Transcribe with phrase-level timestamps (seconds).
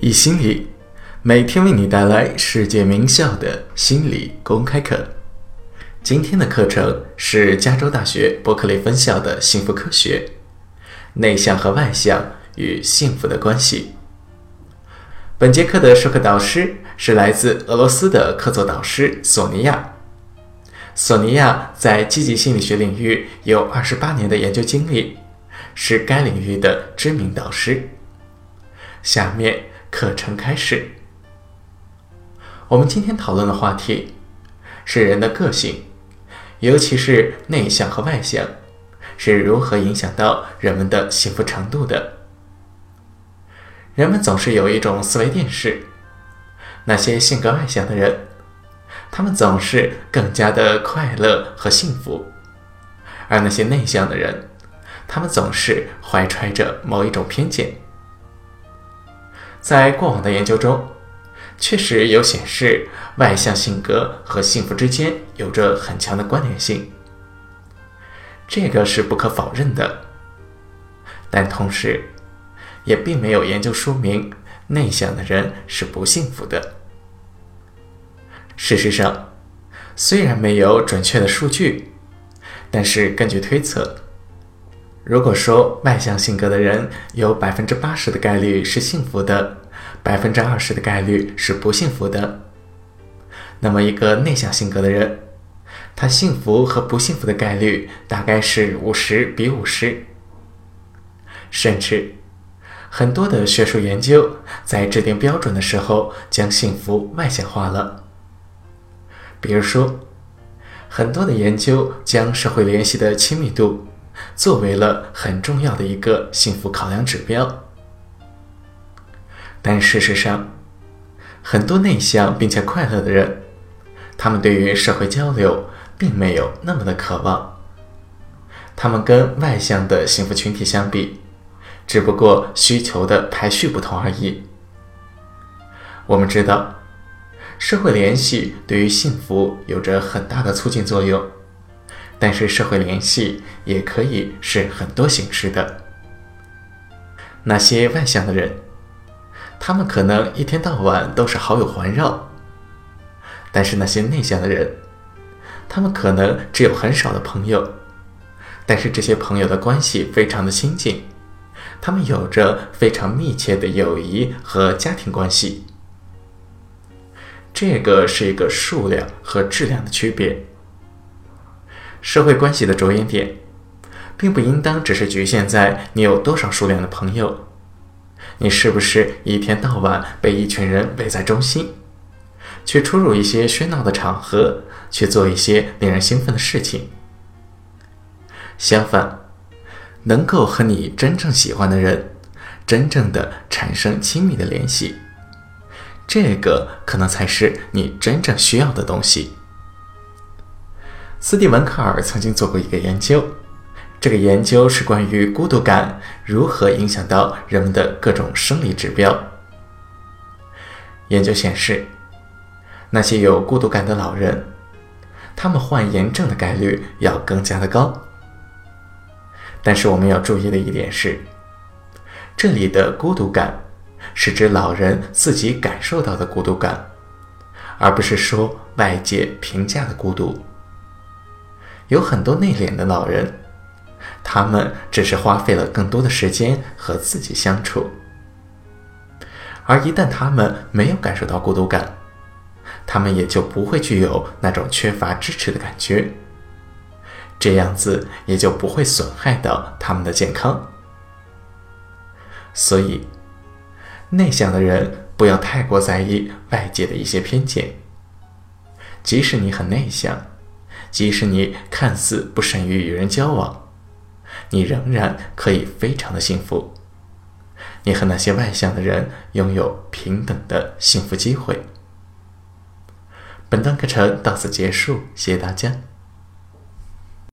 [0.00, 0.68] 易心理
[1.22, 5.08] 每天为你带来世界名校的心理公开课。
[6.04, 10.30] 今天的课程是加州大学伯克利分校的幸福科学：
[11.14, 13.94] 内向和外向与幸福的关系。
[15.36, 19.96] 本节课的授课导师是来自俄罗斯的客座导师索尼娅。
[20.94, 25.16] 索尼娅在积极心理学领域有二十八年的研究经历，
[25.74, 27.88] 是该领域的知名导师。
[29.02, 30.90] 下面课程开始。
[32.68, 34.14] 我们今天讨论的话题
[34.84, 35.84] 是人的个性，
[36.60, 38.46] 尤其是内向和外向，
[39.16, 42.14] 是如何影响到人们的幸福程度的。
[43.94, 45.82] 人们总是有一种思维定式：
[46.84, 48.28] 那些性格外向的人，
[49.10, 52.26] 他们总是更加的快乐和幸福；
[53.28, 54.48] 而那些内向的人，
[55.08, 57.72] 他们总是怀揣着某一种偏见。
[59.68, 60.88] 在过往的研究中，
[61.58, 66.90] 确实有显示外向性格和幸福之间有着很强的关联性，
[68.48, 70.00] 这个是不可否认的。
[71.28, 72.02] 但同时，
[72.84, 74.32] 也并没有研究说明
[74.68, 76.76] 内向的人是不幸福的。
[78.56, 79.34] 事实上，
[79.94, 81.92] 虽然没有准确的数据，
[82.70, 83.96] 但是根据推测，
[85.08, 89.56] 如果说外向性格的人有百分之八十的概率是幸福的，
[90.02, 92.42] 百分之二十的概率是不幸福的。
[93.60, 95.20] 那么，一个内向性格的人，
[95.96, 100.04] 他幸福和不幸福的概率大概是五十比五十。
[101.50, 102.12] 甚至，
[102.90, 108.04] 很多的学术研究在制定标准的时候，将幸福外向化了。
[109.40, 110.00] 比如说，
[110.90, 113.87] 很多的研究将社会联系的亲密度
[114.34, 117.64] 作为了很重要的一个幸福考量指标。
[119.60, 120.48] 但事实上，
[121.42, 123.42] 很多内向并且快乐的人，
[124.16, 125.64] 他们对于社会交流
[125.96, 127.56] 并没有那么的渴望。
[128.76, 131.20] 他们跟外向的幸福群体相比，
[131.86, 134.44] 只不过需求的排序不同而已。
[136.06, 136.76] 我们知道，
[137.58, 141.26] 社会联系对于幸福有着很大的促进作用，
[142.18, 145.84] 但是社会联系也可以是很多形式的。
[147.44, 148.56] 那些外向的人。
[149.60, 152.28] 他们可能一天到晚都是好友环绕，
[153.50, 154.76] 但是那些内向的人，
[155.68, 157.74] 他们可能只有很少的朋友，
[158.64, 161.02] 但是这些朋友的关系非常的亲近，
[161.80, 165.66] 他们有着非常密切的友谊和家庭关系。
[167.52, 170.46] 这个是一个数量和质量的区别。
[172.08, 173.36] 社会关系的着眼点，
[174.16, 177.46] 并不应当只是局限在你有多少数量的朋友。
[178.38, 181.74] 你是不是一天到晚被一群人围在中心，
[182.64, 186.88] 去出入一些喧闹的场合，去做一些令人兴奋的事情？
[188.56, 189.18] 相反，
[190.04, 192.12] 能够和你真正喜欢的人，
[192.66, 194.94] 真正的产生亲密的联系，
[196.06, 199.32] 这个可能才是你真正需要的东西。
[201.20, 203.24] 斯蒂文·克尔曾经做过一个研究。
[204.00, 209.24] 这个研究是关于孤独感如何影响到人们的各种生理指标。
[211.08, 211.84] 研究显示，
[212.90, 214.44] 那些有孤独感的老人，
[215.34, 217.92] 他们患炎症的概率要更加的高。
[219.64, 221.18] 但是我们要注意的一点是，
[222.36, 223.58] 这里的孤独感
[224.14, 226.88] 是指老人自己感受到的孤独感，
[227.78, 230.40] 而不是说外界评价的孤独。
[231.88, 233.34] 有很多内敛的老人。
[234.22, 237.90] 他们只是花费了更多的时间和自己相处，
[239.64, 241.96] 而一旦他们没有感受到孤独感，
[242.86, 246.10] 他们也就不会具有那种缺乏支持的感觉，
[247.38, 250.70] 这样子也就不会损害到他们的健康。
[252.52, 253.06] 所以，
[254.10, 257.74] 内向的人不要太过在意外界的一些偏见，
[259.02, 260.26] 即使你很内向，
[260.98, 263.68] 即使你看似不善于与人交往。
[264.50, 266.74] 你仍然可以非常的幸福，
[267.84, 271.66] 你和那些外向的人拥有平等的幸福机会。
[273.48, 275.76] 本段课程到此结束，谢谢大家。